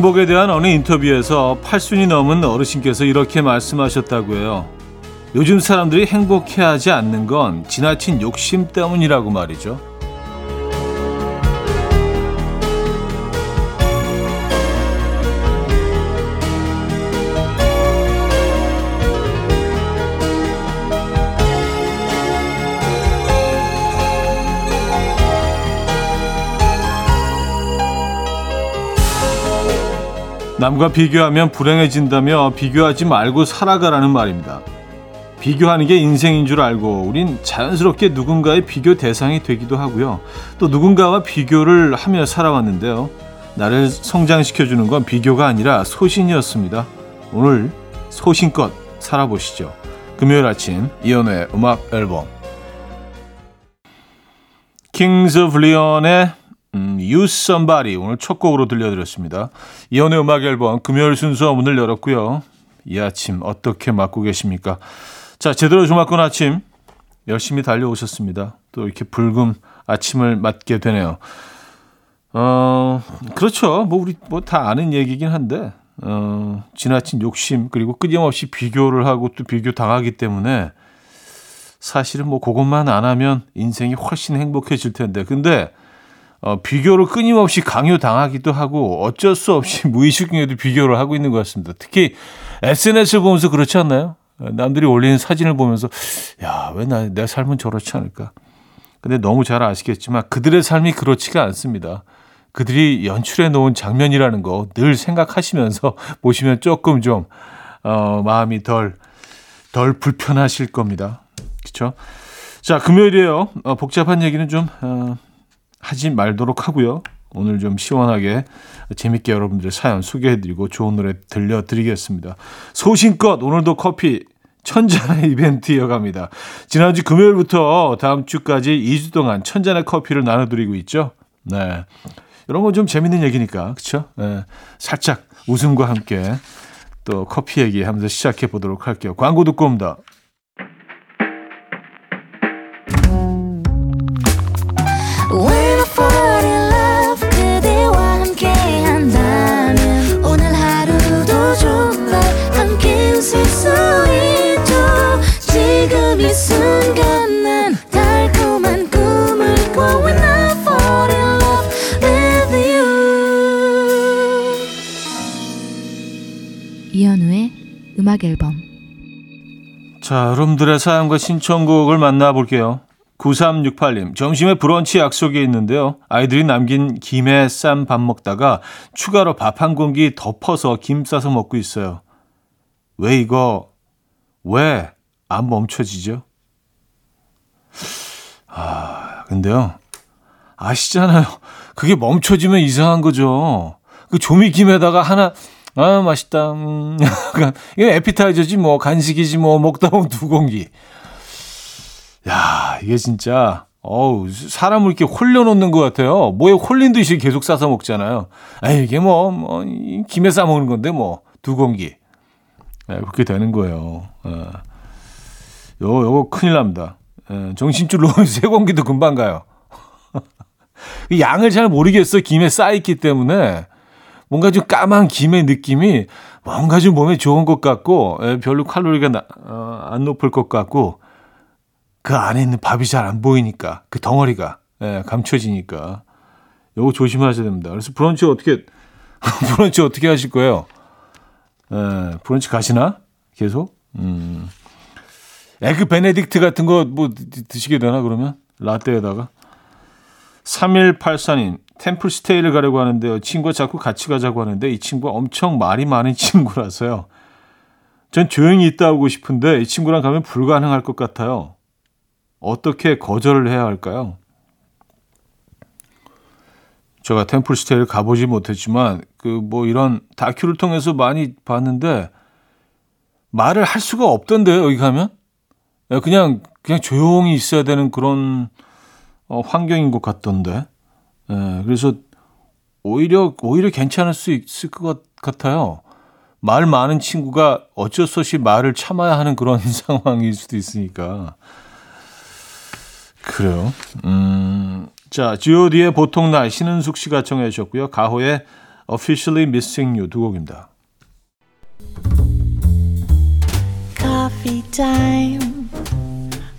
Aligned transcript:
행복에 0.00 0.24
대한 0.24 0.48
어느 0.48 0.66
인터뷰에서 0.66 1.58
8순이 1.62 2.08
넘은 2.08 2.42
어르신께서 2.42 3.04
이렇게 3.04 3.42
말씀하셨다고 3.42 4.34
해요. 4.34 4.66
요즘 5.34 5.60
사람들이 5.60 6.06
행복해하지 6.06 6.90
않는 6.90 7.26
건 7.26 7.68
지나친 7.68 8.22
욕심 8.22 8.68
때문이라고 8.68 9.30
말이죠. 9.30 9.89
남과 30.60 30.88
비교하면 30.88 31.52
불행해진다며 31.52 32.52
비교하지 32.54 33.06
말고 33.06 33.46
살아가라는 33.46 34.10
말입니다. 34.10 34.60
비교하는 35.40 35.86
게 35.86 35.96
인생인 35.96 36.44
줄 36.44 36.60
알고 36.60 37.04
우린 37.08 37.38
자연스럽게 37.42 38.10
누군가의 38.10 38.66
비교 38.66 38.94
대상이 38.94 39.42
되기도 39.42 39.78
하고요. 39.78 40.20
또 40.58 40.68
누군가와 40.68 41.22
비교를 41.22 41.94
하며 41.94 42.26
살아왔는데요. 42.26 43.08
나를 43.54 43.88
성장시켜주는 43.88 44.86
건 44.86 45.06
비교가 45.06 45.46
아니라 45.46 45.82
소신이었습니다. 45.82 46.84
오늘 47.32 47.70
소신껏 48.10 48.70
살아보시죠. 48.98 49.72
금요일 50.18 50.44
아침 50.44 50.90
이현우의 51.02 51.48
음악 51.54 51.80
앨범 51.94 52.26
Kings 54.92 55.38
of 55.38 55.56
Leon의 55.56 56.39
음, 56.74 56.98
You 57.00 57.24
Somebody 57.24 57.96
오늘 57.96 58.16
첫 58.16 58.38
곡으로 58.38 58.68
들려드렸습니다. 58.68 59.50
이연의 59.90 60.20
음악 60.20 60.42
앨범 60.44 60.80
금요일 60.80 61.16
순서 61.16 61.52
문을 61.54 61.76
열었고요. 61.76 62.42
이 62.84 62.98
아침 62.98 63.40
어떻게 63.42 63.92
맞고 63.92 64.22
계십니까? 64.22 64.78
자, 65.38 65.52
제대로 65.52 65.86
주맞군 65.86 66.20
아침 66.20 66.60
열심히 67.28 67.62
달려오셨습니다. 67.62 68.56
또 68.72 68.84
이렇게 68.84 69.04
붉은 69.04 69.54
아침을 69.86 70.36
맞게 70.36 70.78
되네요. 70.78 71.18
어, 72.32 73.02
그렇죠. 73.34 73.84
뭐 73.84 74.00
우리 74.00 74.14
뭐 74.28 74.40
다 74.40 74.68
아는 74.68 74.92
얘기긴 74.92 75.28
한데 75.28 75.72
어, 76.02 76.62
지나친 76.76 77.20
욕심 77.22 77.68
그리고 77.70 77.96
끊임없이 77.96 78.46
비교를 78.46 79.06
하고 79.06 79.28
또 79.36 79.42
비교 79.44 79.72
당하기 79.72 80.12
때문에 80.12 80.70
사실은 81.80 82.28
뭐 82.28 82.40
그것만 82.40 82.88
안 82.88 83.04
하면 83.04 83.42
인생이 83.54 83.94
훨씬 83.94 84.36
행복해질 84.36 84.92
텐데 84.92 85.24
근데 85.24 85.72
어, 86.40 86.60
비교를 86.62 87.06
끊임없이 87.06 87.60
강요당하기도 87.60 88.52
하고 88.52 89.02
어쩔 89.04 89.34
수 89.36 89.52
없이 89.54 89.86
무의식 89.88 90.30
중에도 90.30 90.56
비교를 90.56 90.98
하고 90.98 91.14
있는 91.14 91.30
것 91.30 91.38
같습니다. 91.38 91.72
특히 91.78 92.14
SNS를 92.62 93.22
보면서 93.22 93.50
그렇지 93.50 93.76
않나요? 93.78 94.16
남들이 94.38 94.86
올리는 94.86 95.18
사진을 95.18 95.54
보면서 95.56 95.88
야, 96.42 96.72
왜 96.74 96.86
나, 96.86 97.08
내 97.08 97.26
삶은 97.26 97.58
저렇지 97.58 97.94
않을까? 97.96 98.32
근데 99.02 99.18
너무 99.18 99.44
잘 99.44 99.62
아시겠지만 99.62 100.22
그들의 100.30 100.62
삶이 100.62 100.92
그렇지가 100.92 101.42
않습니다. 101.44 102.04
그들이 102.52 103.06
연출해 103.06 103.48
놓은 103.50 103.74
장면이라는 103.74 104.42
거 104.42 104.66
늘 104.74 104.94
생각하시면서 104.96 105.96
보시면 106.22 106.60
조금 106.60 107.00
좀, 107.02 107.26
어, 107.82 108.22
마음이 108.22 108.62
덜, 108.62 108.96
덜 109.72 109.92
불편하실 109.98 110.72
겁니다. 110.72 111.20
그쵸? 111.64 111.92
자, 112.62 112.78
금요일이에요. 112.78 113.50
어, 113.64 113.74
복잡한 113.74 114.22
얘기는 114.22 114.46
좀, 114.48 114.68
어, 114.80 115.16
하지 115.80 116.10
말도록 116.10 116.68
하고요. 116.68 117.02
오늘 117.34 117.58
좀 117.58 117.78
시원하게 117.78 118.44
재밌게 118.96 119.32
여러분들 119.32 119.70
사연 119.70 120.02
소개해드리고 120.02 120.68
좋은 120.68 120.96
노래 120.96 121.14
들려드리겠습니다. 121.28 122.36
소신껏 122.72 123.42
오늘도 123.42 123.76
커피 123.76 124.24
천잔의 124.62 125.30
이벤트 125.30 125.72
이어갑니다. 125.72 126.28
지난주 126.68 127.02
금요일부터 127.02 127.96
다음 128.00 128.26
주까지 128.26 128.70
2주 128.72 129.12
동안 129.12 129.42
천잔의 129.42 129.84
커피를 129.84 130.22
나눠드리고 130.24 130.74
있죠. 130.76 131.12
네. 131.44 131.84
이런 132.48 132.62
건 132.62 132.74
좀 132.74 132.86
재밌는 132.86 133.22
얘기니까, 133.22 133.74
그쵸? 133.74 134.06
네. 134.16 134.44
살짝 134.78 135.22
웃음과 135.46 135.88
함께 135.88 136.34
또 137.04 137.24
커피 137.24 137.60
얘기 137.62 137.82
하면서 137.82 138.08
시작해 138.08 138.48
보도록 138.48 138.86
할게요. 138.86 139.14
광고 139.14 139.44
듣고 139.44 139.64
옵니다. 139.64 139.96
자, 170.10 170.26
여러분들의 170.30 170.80
사연과 170.80 171.18
신청곡을 171.18 171.96
만나볼게요. 171.96 172.80
9368님, 173.18 174.16
점심에 174.16 174.54
브런치 174.54 174.98
약속이 174.98 175.40
있는데요. 175.44 175.98
아이들이 176.08 176.42
남긴 176.42 176.96
김에 176.98 177.48
쌈 177.48 177.86
밥 177.86 178.00
먹다가 178.00 178.60
추가로 178.92 179.36
밥 179.36 179.62
한 179.62 179.76
공기 179.76 180.16
덮어서 180.16 180.78
김 180.80 181.04
싸서 181.04 181.30
먹고 181.30 181.56
있어요. 181.56 182.00
왜 182.98 183.18
이거, 183.20 183.70
왜 184.42 184.90
안 185.28 185.48
멈춰지죠? 185.48 186.24
아, 188.48 189.22
근데요. 189.28 189.74
아시잖아요. 190.56 191.24
그게 191.76 191.94
멈춰지면 191.94 192.58
이상한 192.58 193.00
거죠. 193.00 193.76
그 194.10 194.18
조미김에다가 194.18 195.02
하나, 195.02 195.34
아, 195.76 196.02
맛있다. 196.02 196.52
음, 196.52 196.98
이게 197.76 197.94
에피타이저지, 197.94 198.56
뭐, 198.56 198.78
간식이지, 198.78 199.38
뭐, 199.38 199.58
먹다 199.58 199.88
보면 199.90 200.08
두 200.08 200.28
공기. 200.28 200.68
야, 202.28 202.78
이게 202.82 202.96
진짜, 202.96 203.66
어우, 203.82 204.30
사람을 204.30 204.88
이렇게 204.88 205.04
홀려놓는 205.04 205.70
것 205.70 205.80
같아요. 205.80 206.32
뭐에 206.32 206.52
홀린 206.52 206.92
듯이 206.92 207.18
계속 207.18 207.44
싸서 207.44 207.68
먹잖아요. 207.68 208.26
아 208.60 208.70
이게 208.70 208.98
뭐, 208.98 209.30
뭐, 209.30 209.64
김에 210.08 210.30
싸 210.30 210.44
먹는 210.44 210.66
건데, 210.66 210.90
뭐, 210.90 211.22
두 211.42 211.56
공기. 211.56 211.94
네, 212.88 212.96
그렇게 213.00 213.24
되는 213.24 213.52
거예요. 213.52 214.08
어. 214.24 214.50
요, 215.82 216.02
요거 216.02 216.28
큰일 216.30 216.54
납니다. 216.54 216.96
예, 217.30 217.54
정신줄로 217.54 218.08
세 218.26 218.46
공기도 218.46 218.84
금방 218.84 219.14
가요. 219.14 219.44
양을 221.18 221.50
잘 221.50 221.68
모르겠어. 221.68 222.18
김에 222.18 222.48
쌓여있기 222.48 222.96
때문에. 222.96 223.66
뭔가 224.30 224.50
좀 224.50 224.64
까만 224.66 225.08
김의 225.08 225.42
느낌이 225.44 226.06
뭔가 226.44 226.80
좀 226.80 226.94
몸에 226.94 227.18
좋은 227.18 227.44
것 227.44 227.60
같고 227.60 228.18
예, 228.22 228.40
별로 228.40 228.64
칼로리가 228.64 229.08
나, 229.10 229.24
어, 229.44 229.88
안 229.90 230.04
높을 230.04 230.30
것 230.30 230.48
같고 230.48 231.00
그 232.02 232.14
안에 232.16 232.40
있는 232.42 232.58
밥이 232.58 232.86
잘 232.86 233.04
안 233.04 233.20
보이니까 233.20 233.82
그 233.90 234.00
덩어리가 234.00 234.58
예, 234.82 235.02
감춰지니까 235.04 236.02
요거 236.78 236.92
조심하셔야 236.92 237.44
됩니다. 237.44 237.70
그래서 237.70 237.90
브런치 237.94 238.24
어떻게 238.24 238.64
브런치 239.56 239.82
어떻게 239.82 240.06
하실 240.08 240.30
거예요? 240.30 240.64
예, 241.72 242.16
브런치 242.22 242.48
가시나 242.48 242.98
계속? 243.36 243.76
음. 243.98 244.48
에그 245.62 245.86
베네딕트 245.86 246.40
같은 246.40 246.64
거 246.64 246.84
뭐 246.86 247.10
드시게 247.48 247.78
되나 247.78 248.00
그러면 248.00 248.36
라떼에다가 248.60 249.28
3184님 250.50 251.58
템플 251.78 252.10
스테이를 252.10 252.52
가려고 252.52 252.80
하는데요. 252.80 253.20
친구가 253.20 253.52
자꾸 253.52 253.78
같이 253.78 254.08
가자고 254.08 254.40
하는데 254.40 254.68
이 254.68 254.78
친구가 254.78 255.12
엄청 255.12 255.58
말이 255.58 255.86
많은 255.86 256.14
친구라서요. 256.14 257.06
전 258.10 258.28
조용히 258.28 258.66
있다 258.66 258.90
오고 258.90 259.08
싶은데 259.08 259.60
이 259.60 259.66
친구랑 259.66 260.02
가면 260.02 260.22
불가능할 260.22 260.82
것 260.82 260.96
같아요. 260.96 261.54
어떻게 262.40 262.98
거절을 262.98 263.48
해야 263.48 263.64
할까요? 263.64 264.16
제가 267.02 267.24
템플 267.24 267.56
스테이를 267.56 267.86
가보지 267.86 268.26
못했지만 268.26 269.02
그 269.16 269.28
뭐 269.28 269.66
이런 269.66 270.00
다큐를 270.16 270.56
통해서 270.56 270.92
많이 270.92 271.34
봤는데 271.44 272.10
말을 273.30 273.64
할 273.64 273.80
수가 273.80 274.06
없던데요. 274.06 274.64
여기 274.64 274.76
가면 274.76 275.10
그냥 276.02 276.42
그냥 276.62 276.80
조용히 276.80 277.34
있어야 277.34 277.62
되는 277.62 277.90
그런 277.90 278.48
어, 279.30 279.40
환경인 279.40 279.92
것 279.92 280.02
같던데. 280.02 280.66
예, 281.30 281.62
그래서 281.64 281.94
오히려 282.82 283.34
오히려 283.42 283.70
괜찮을 283.70 284.12
수 284.12 284.32
있을 284.32 284.70
것 284.70 285.04
같아요. 285.22 285.82
말 286.40 286.66
많은 286.66 286.98
친구가 286.98 287.66
어쩔 287.76 288.08
수 288.08 288.20
없이 288.20 288.38
말을 288.38 288.74
참아야 288.74 289.16
하는 289.18 289.36
그런 289.36 289.58
상황일 289.62 290.34
수도 290.34 290.56
있으니까. 290.56 291.36
그래요. 293.22 293.72
음, 294.04 294.88
자, 295.10 295.36
G.O.D의 295.36 295.94
보통 295.94 296.32
날 296.32 296.50
신은숙 296.50 296.96
씨가 296.96 297.22
청해 297.22 297.50
주셨고요. 297.50 297.90
가호의 297.90 298.44
Officially 298.88 299.48
Missing 299.48 299.96
You 299.96 300.10
두 300.10 300.20
곡입니다. 300.20 300.70
Coffee 303.96 304.62
time. 304.72 305.49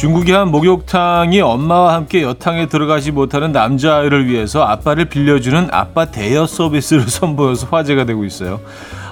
중국의 0.00 0.34
한 0.34 0.50
목욕탕이 0.50 1.42
엄마와 1.42 1.92
함께 1.92 2.22
여탕에 2.22 2.68
들어가지 2.70 3.12
못하는 3.12 3.52
남자아이를 3.52 4.28
위해서 4.28 4.62
아빠를 4.62 5.04
빌려주는 5.04 5.68
아빠 5.72 6.06
대여 6.06 6.46
서비스를 6.46 7.02
선보여서 7.10 7.66
화제가 7.70 8.06
되고 8.06 8.24
있어요. 8.24 8.60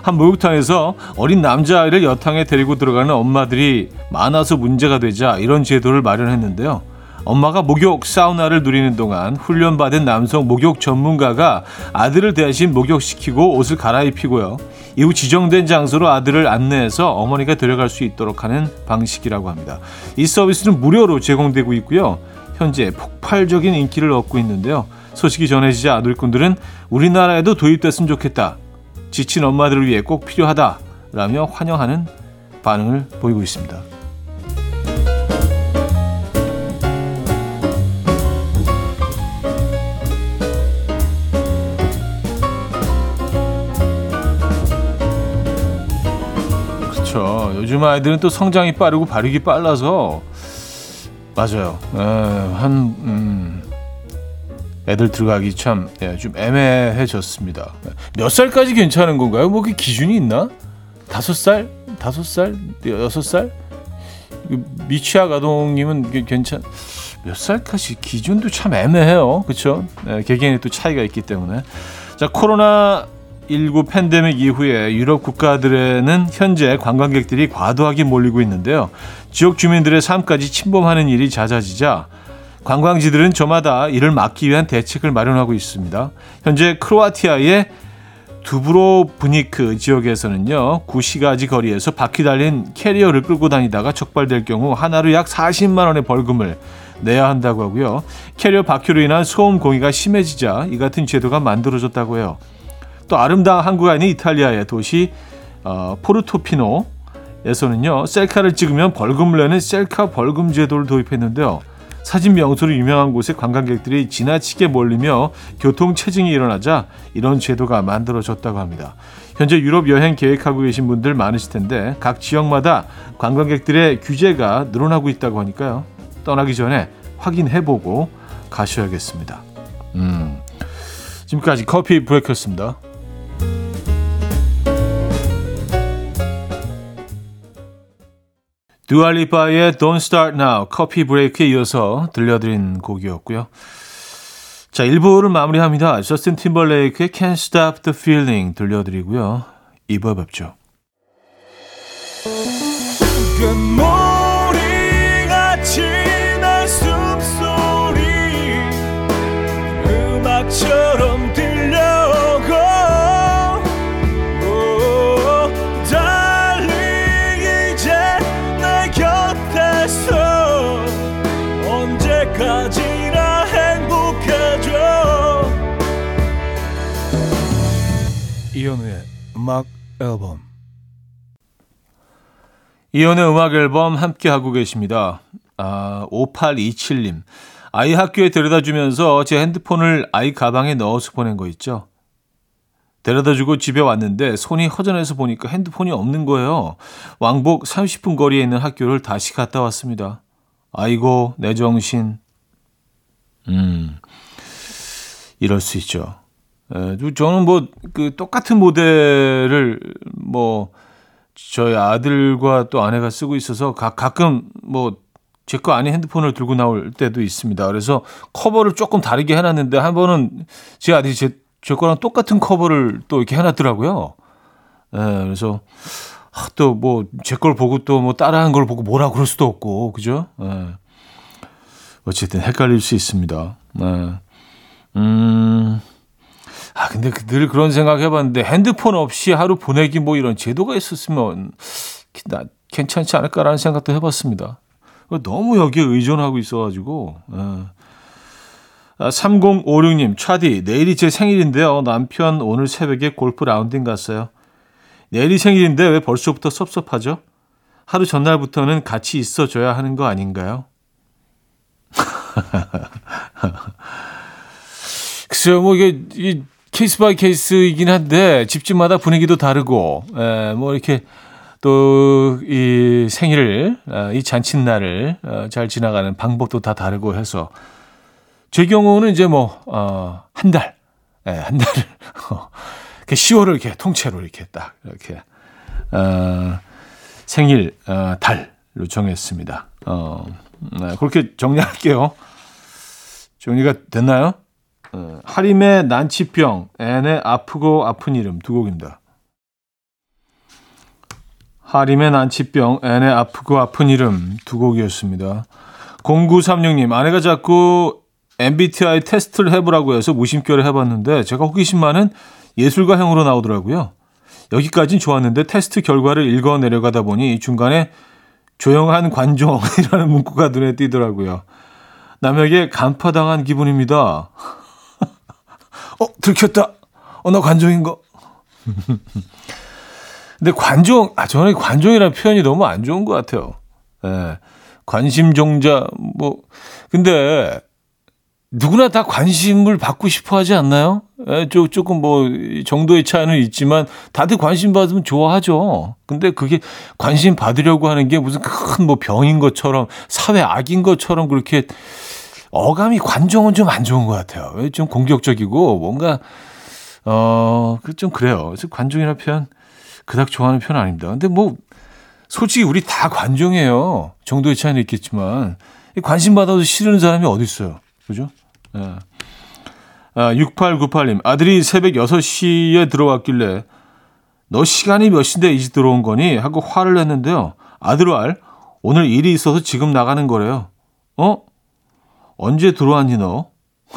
한 0.02 0.16
목욕탕에서 0.16 0.94
어린 1.18 1.42
남자아이를 1.42 2.02
여탕에 2.04 2.44
데리고 2.44 2.76
들어가는 2.76 3.12
엄마들이 3.14 3.90
많아서 4.10 4.56
문제가 4.56 4.98
되자 4.98 5.36
이런 5.36 5.62
제도를 5.62 6.00
마련했는데요. 6.00 6.80
엄마가 7.26 7.60
목욕 7.60 8.06
사우나를 8.06 8.62
누리는 8.62 8.96
동안 8.96 9.36
훈련받은 9.36 10.06
남성 10.06 10.48
목욕 10.48 10.80
전문가가 10.80 11.64
아들을 11.92 12.32
대신 12.32 12.72
목욕시키고 12.72 13.58
옷을 13.58 13.76
갈아입히고요. 13.76 14.56
이후 14.98 15.14
지정된 15.14 15.66
장소로 15.66 16.08
아들을 16.08 16.48
안내해서 16.48 17.12
어머니가 17.12 17.54
데려갈 17.54 17.88
수 17.88 18.02
있도록 18.02 18.42
하는 18.42 18.66
방식이라고 18.86 19.48
합니다. 19.48 19.78
이 20.16 20.26
서비스는 20.26 20.80
무료로 20.80 21.20
제공되고 21.20 21.72
있고요. 21.74 22.18
현재 22.56 22.90
폭발적인 22.90 23.74
인기를 23.74 24.10
얻고 24.10 24.40
있는데요. 24.40 24.86
소식이 25.14 25.46
전해지자 25.46 25.94
아들꾼들은 25.94 26.56
우리나라에도 26.90 27.54
도입됐으면 27.54 28.08
좋겠다. 28.08 28.56
지친 29.12 29.44
엄마들을 29.44 29.86
위해 29.86 30.00
꼭 30.00 30.26
필요하다 30.26 30.80
라며 31.12 31.44
환영하는 31.44 32.06
반응을 32.64 33.06
보이고 33.20 33.40
있습니다. 33.40 33.87
요즘 47.56 47.82
아이들은 47.84 48.20
또 48.20 48.28
성장이 48.28 48.72
빠르고 48.72 49.04
발육이 49.06 49.40
빨라서 49.40 50.22
맞아요. 51.34 51.78
에, 51.94 51.98
한 51.98 52.72
음, 52.72 53.62
애들 54.88 55.10
들어가기 55.10 55.54
참좀 55.54 55.88
예, 56.02 56.16
애매해졌습니다. 56.36 57.74
몇 58.16 58.28
살까지 58.30 58.74
괜찮은 58.74 59.18
건가요? 59.18 59.48
뭐 59.48 59.62
그 59.62 59.72
기준이 59.72 60.16
있나? 60.16 60.48
다섯 61.08 61.34
살, 61.34 61.68
다섯 61.98 62.22
살, 62.24 62.54
여섯 62.86 63.22
살? 63.22 63.52
미취학 64.88 65.30
아동님은 65.30 66.24
괜찮. 66.26 66.62
몇 67.24 67.36
살까지 67.36 67.96
기준도 68.00 68.50
참 68.50 68.74
애매해요. 68.74 69.42
그렇죠? 69.42 69.84
네, 70.04 70.22
개개인의 70.22 70.60
또 70.60 70.68
차이가 70.68 71.02
있기 71.02 71.22
때문에. 71.22 71.62
자, 72.16 72.28
코로나 72.32 73.06
19 73.50 73.84
팬데믹 73.84 74.40
이후에 74.40 74.94
유럽 74.94 75.22
국가들에는 75.22 76.26
현재 76.30 76.76
관광객들이 76.76 77.48
과도하게 77.48 78.04
몰리고 78.04 78.42
있는데요. 78.42 78.90
지역 79.30 79.56
주민들의 79.56 80.02
삶까지 80.02 80.52
침범하는 80.52 81.08
일이 81.08 81.30
잦아지자 81.30 82.06
관광지들은 82.64 83.32
저마다 83.32 83.88
이를 83.88 84.10
막기 84.10 84.48
위한 84.48 84.66
대책을 84.66 85.10
마련하고 85.12 85.54
있습니다. 85.54 86.10
현재 86.44 86.76
크로아티아의 86.78 87.66
두브로브니크 88.44 89.78
지역에서는요, 89.78 90.86
구시가지 90.86 91.48
거리에서 91.48 91.90
바퀴 91.90 92.24
달린 92.24 92.66
캐리어를 92.74 93.22
끌고 93.22 93.48
다니다가 93.48 93.92
적발될 93.92 94.44
경우 94.44 94.72
한화로 94.72 95.12
약 95.12 95.26
40만 95.26 95.86
원의 95.86 96.04
벌금을 96.04 96.58
내야 97.00 97.28
한다고 97.28 97.62
하고요. 97.62 98.02
캐리어 98.36 98.62
바퀴로 98.62 99.00
인한 99.00 99.24
소음 99.24 99.58
공해가 99.58 99.90
심해지자 99.90 100.68
이 100.70 100.78
같은 100.78 101.06
제도가 101.06 101.40
만들어졌다고 101.40 102.18
해요. 102.18 102.38
또 103.08 103.16
아름다운 103.16 103.64
한국 103.64 103.88
아닌 103.88 104.10
이탈리아의 104.10 104.66
도시 104.66 105.12
어, 105.64 105.96
포르토피노에서는요 106.02 108.06
셀카를 108.06 108.54
찍으면 108.54 108.92
벌금을 108.92 109.40
내는 109.40 109.58
셀카 109.60 110.10
벌금 110.10 110.52
제도를 110.52 110.86
도입했는데요. 110.86 111.60
사진 112.04 112.34
명소로 112.34 112.72
유명한 112.72 113.12
곳에 113.12 113.34
관광객들이 113.34 114.08
지나치게 114.08 114.68
몰리며 114.68 115.32
교통 115.60 115.94
체증이 115.94 116.30
일어나자 116.30 116.86
이런 117.12 117.38
제도가 117.38 117.82
만들어졌다고 117.82 118.58
합니다. 118.58 118.94
현재 119.36 119.58
유럽 119.58 119.90
여행 119.90 120.16
계획하고 120.16 120.60
계신 120.60 120.86
분들 120.86 121.12
많으실 121.12 121.52
텐데 121.52 121.96
각 122.00 122.20
지역마다 122.20 122.86
관광객들의 123.18 124.00
규제가 124.00 124.68
늘어나고 124.72 125.10
있다고 125.10 125.38
하니까요. 125.40 125.84
떠나기 126.24 126.54
전에 126.54 126.88
확인해보고 127.18 128.08
가셔야겠습니다. 128.48 129.42
음, 129.96 130.38
지금까지 131.26 131.66
커피 131.66 132.06
브레이크였습니다. 132.06 132.76
두알리파의 138.88 139.72
Don't 139.72 139.96
Start 139.96 140.36
Now 140.36 140.66
커피 140.68 141.04
브레이크에 141.04 141.46
이어서 141.48 142.08
들려드린 142.12 142.78
곡이었고요. 142.78 143.46
자, 144.70 144.84
1부를 144.84 145.30
마무리합니다. 145.30 146.02
저스틴 146.02 146.36
팀벌레이크의 146.36 147.10
Can't 147.10 147.32
Stop 147.32 147.82
the 147.82 147.96
Feeling 147.96 148.54
들려드리고요. 148.54 149.44
2부에 149.90 150.16
뵙죠. 150.16 150.54
음악 179.48 179.64
앨범 179.98 180.42
이현우의 182.92 183.30
음악 183.30 183.54
앨범 183.54 183.96
함께 183.96 184.28
하고 184.28 184.52
계십니다. 184.52 185.20
아, 185.56 186.06
5827님. 186.10 187.22
아이 187.72 187.94
학교에 187.94 188.28
데려다 188.28 188.60
주면서 188.60 189.24
제 189.24 189.40
핸드폰을 189.40 190.06
아이 190.12 190.34
가방에 190.34 190.74
넣어서 190.74 191.12
보낸 191.12 191.38
거 191.38 191.46
있죠. 191.46 191.88
데려다 193.02 193.32
주고 193.32 193.56
집에 193.56 193.80
왔는데 193.80 194.36
손이 194.36 194.66
허전해서 194.66 195.14
보니까 195.14 195.48
핸드폰이 195.48 195.92
없는 195.92 196.26
거예요. 196.26 196.76
왕복 197.18 197.64
30분 197.64 198.16
거리에 198.16 198.42
있는 198.42 198.58
학교를 198.58 199.00
다시 199.00 199.32
갔다 199.32 199.62
왔습니다. 199.62 200.20
아이고, 200.72 201.34
내 201.38 201.54
정신. 201.54 202.18
음, 203.48 203.96
이럴 205.40 205.62
수 205.62 205.78
있죠. 205.78 206.27
에, 206.74 206.96
저는 207.14 207.44
뭐, 207.44 207.66
그, 207.94 208.14
똑같은 208.16 208.58
모델을 208.58 209.80
뭐, 210.14 210.70
저희 211.34 211.74
아들과 211.76 212.68
또 212.70 212.82
아내가 212.82 213.10
쓰고 213.10 213.36
있어서 213.36 213.74
가, 213.74 213.90
가끔 213.94 214.42
뭐, 214.62 214.96
제 215.46 215.56
거 215.56 215.72
아닌 215.72 215.94
핸드폰을 215.94 216.34
들고 216.34 216.54
나올 216.56 216.90
때도 216.90 217.22
있습니다. 217.22 217.66
그래서 217.68 218.02
커버를 218.34 218.74
조금 218.74 219.00
다르게 219.00 219.34
해놨는데 219.34 219.78
한 219.78 219.94
번은 219.94 220.44
제 220.78 220.92
아들이 220.92 221.14
제, 221.14 221.38
제 221.62 221.74
거랑 221.74 221.96
똑같은 222.00 222.38
커버를 222.38 223.00
또 223.08 223.16
이렇게 223.16 223.34
해놨더라고요. 223.36 224.12
에, 224.92 224.98
그래서 224.98 225.60
또뭐 226.54 227.06
제 227.24 227.36
걸 227.36 227.54
보고 227.56 227.78
또 227.78 228.00
뭐 228.02 228.12
따라한 228.12 228.52
걸 228.52 228.66
보고 228.66 228.82
뭐라 228.82 229.10
그럴 229.10 229.26
수도 229.26 229.46
없고, 229.46 229.92
그죠? 229.92 230.26
에. 230.40 230.66
어쨌든 232.04 232.40
헷갈릴 232.42 232.80
수 232.82 232.94
있습니다. 232.94 233.56
네. 233.72 234.12
음, 234.96 235.80
아, 236.78 236.88
근데 236.88 237.10
늘 237.10 237.48
그런 237.48 237.72
생각 237.72 237.98
해봤는데 237.98 238.44
핸드폰 238.44 238.94
없이 238.94 239.32
하루 239.32 239.56
보내기 239.56 239.98
뭐 239.98 240.16
이런 240.16 240.36
제도가 240.36 240.76
있었으면 240.76 241.50
나 242.26 242.44
괜찮지 242.70 243.16
않을까라는 243.16 243.58
생각도 243.58 243.92
해봤습니다. 243.94 244.60
너무 245.24 245.58
여기에 245.58 245.82
의존하고 245.82 246.38
있어가지고. 246.38 247.16
예. 247.34 247.38
아, 249.00 249.08
3056님, 249.08 250.16
차디, 250.16 250.62
내일이 250.64 250.94
제 250.94 251.10
생일인데요. 251.10 251.82
남편 251.82 252.40
오늘 252.40 252.68
새벽에 252.68 253.10
골프 253.10 253.44
라운딩 253.44 253.82
갔어요. 253.82 254.28
내일이 255.10 255.38
생일인데 255.38 255.88
왜 255.88 256.00
벌써부터 256.00 256.50
섭섭하죠? 256.50 257.18
하루 257.86 258.06
전날부터는 258.06 258.84
같이 258.84 259.18
있어줘야 259.18 259.76
하는 259.76 259.96
거 259.96 260.04
아닌가요? 260.04 260.66
글쎄요, 265.28 265.62
뭐 265.62 265.74
이게, 265.74 266.02
이 266.14 266.44
case 266.70 266.98
by 266.98 267.16
case이긴 267.16 267.88
한데 267.88 268.46
집집마다 268.46 268.98
분위기도 268.98 269.36
다르고, 269.36 270.04
에, 270.16 270.54
뭐 270.54 270.74
이렇게 270.74 271.02
또 271.60 272.38
이 272.46 273.08
생일을, 273.10 273.78
어, 273.86 274.10
이 274.12 274.22
잔칫날을 274.22 275.16
어, 275.22 275.48
잘 275.50 275.68
지나가는 275.68 276.14
방법도 276.16 276.60
다 276.60 276.74
다르고 276.74 277.16
해서 277.16 277.50
제 278.50 278.66
경우는 278.66 279.10
이제 279.10 279.26
뭐, 279.26 279.60
어, 279.66 280.22
한 280.32 280.50
달, 280.50 280.76
예, 281.26 281.32
한 281.32 281.58
달을, 281.58 281.82
어, 282.30 282.48
10월을 283.06 283.48
이렇게 283.60 283.74
통째로 283.74 284.20
이렇게 284.20 284.44
딱, 284.52 284.74
이렇게, 284.84 285.20
어, 285.90 286.58
생일, 287.26 287.76
어, 287.86 288.14
달로 288.20 288.86
정했습니다. 288.88 289.66
어, 289.86 290.26
네, 290.80 290.96
그렇게 290.98 291.32
정리할게요. 291.36 292.12
정리가 293.40 293.74
됐나요? 293.90 294.34
어, 294.92 295.20
하림의 295.24 295.86
난치병, 295.86 296.68
앤의 296.78 297.20
아프고 297.24 297.86
아픈 297.86 298.14
이름 298.14 298.38
두 298.38 298.54
곡입니다. 298.54 299.00
하림의 301.60 302.10
난치병, 302.10 302.80
앤의 302.82 303.10
아프고 303.10 303.58
아픈 303.58 303.88
이름 303.88 304.36
두 304.44 304.58
곡이었습니다. 304.58 305.44
0936님, 306.02 306.92
아내가 306.92 307.20
자꾸 307.20 308.00
MBTI 308.38 309.00
테스트를 309.00 309.52
해보라고 309.52 309.94
해서 309.94 310.14
무심결에 310.14 310.64
해봤는데 310.64 311.24
제가 311.24 311.44
호기심 311.44 311.80
많은 311.80 312.10
예술가형으로 312.56 313.24
나오더라고요. 313.24 313.92
여기까진 314.52 314.98
좋았는데 314.98 315.42
테스트 315.42 315.82
결과를 315.82 316.26
읽어 316.26 316.58
내려가다 316.58 317.02
보니 317.02 317.40
중간에 317.40 317.90
조용한 318.56 319.10
관종이라는 319.10 320.08
문구가 320.10 320.48
눈에 320.48 320.74
띄더라고요. 320.76 321.42
남에게 322.20 322.68
간파당한 322.68 323.44
기분입니다. 323.44 324.30
어, 326.00 326.06
들켰다. 326.20 326.72
어, 327.22 327.30
나 327.30 327.40
관종인 327.40 327.82
거. 327.82 328.00
근데 330.38 330.52
관종, 330.52 331.12
아, 331.16 331.26
저는 331.26 331.54
관종이라는 331.54 332.12
표현이 332.12 332.42
너무 332.42 332.64
안 332.64 332.84
좋은 332.84 333.04
것 333.04 333.12
같아요. 333.14 333.54
예. 334.04 334.38
관심종자, 334.86 335.86
뭐, 336.16 336.36
근데, 336.90 337.60
누구나 338.50 338.88
다 338.88 339.02
관심을 339.02 339.76
받고 339.76 340.08
싶어 340.08 340.38
하지 340.38 340.54
않나요? 340.54 341.02
예, 341.28 341.48
조, 341.48 341.68
조금 341.68 342.00
뭐, 342.00 342.26
정도의 342.64 343.04
차이는 343.04 343.36
있지만, 343.42 343.86
다들 344.12 344.36
관심 344.38 344.72
받으면 344.72 345.02
좋아하죠. 345.04 345.96
근데 346.06 346.30
그게 346.30 346.60
관심 346.96 347.34
받으려고 347.36 347.88
하는 347.88 348.08
게 348.08 348.18
무슨 348.18 348.40
큰 348.40 348.86
뭐 348.86 348.96
병인 349.00 349.40
것처럼, 349.40 349.88
사회 350.08 350.40
악인 350.40 350.82
것처럼 350.82 351.28
그렇게, 351.28 351.64
어감이 352.50 352.98
관종은 352.98 353.54
좀 353.54 353.68
안 353.68 353.84
좋은 353.84 354.06
것 354.06 354.12
같아요. 354.14 354.70
좀 354.70 354.86
공격적이고, 354.86 355.78
뭔가, 355.78 356.18
어, 357.04 357.78
그좀 357.82 358.10
그래요. 358.10 358.46
그래서 358.46 358.68
관종이라는 358.68 359.18
표현, 359.18 359.46
그닥 360.04 360.30
좋아하는 360.30 360.58
표현 360.60 360.80
아닙니다. 360.82 361.08
근데 361.08 361.28
뭐, 361.28 361.56
솔직히 362.28 362.64
우리 362.64 362.80
다 362.82 363.08
관종이에요. 363.08 364.12
정도의 364.24 364.56
차이는 364.56 364.80
있겠지만, 364.82 365.56
관심 366.02 366.34
받아도 366.34 366.62
싫은 366.62 366.98
사람이 367.00 367.26
어디 367.26 367.44
있어요. 367.44 367.80
그죠? 368.06 368.28
예. 368.76 368.94
아, 370.14 370.32
6898님, 370.34 371.20
아들이 371.24 371.62
새벽 371.62 371.92
6시에 371.92 372.90
들어왔길래, 372.90 373.64
너 374.48 374.64
시간이 374.64 375.10
몇 375.10 375.22
시인데 375.22 375.52
이제 375.52 375.68
들어온 375.70 376.02
거니? 376.02 376.36
하고 376.38 376.60
화를 376.60 376.94
냈는데요. 376.94 377.54
아들 377.80 378.06
말, 378.06 378.40
오늘 378.82 379.06
일이 379.06 379.32
있어서 379.32 379.60
지금 379.60 379.92
나가는 379.92 380.26
거래요. 380.26 380.68
어? 381.16 381.42
언제 382.38 382.72
들어왔니, 382.72 383.16
너? 383.18 383.50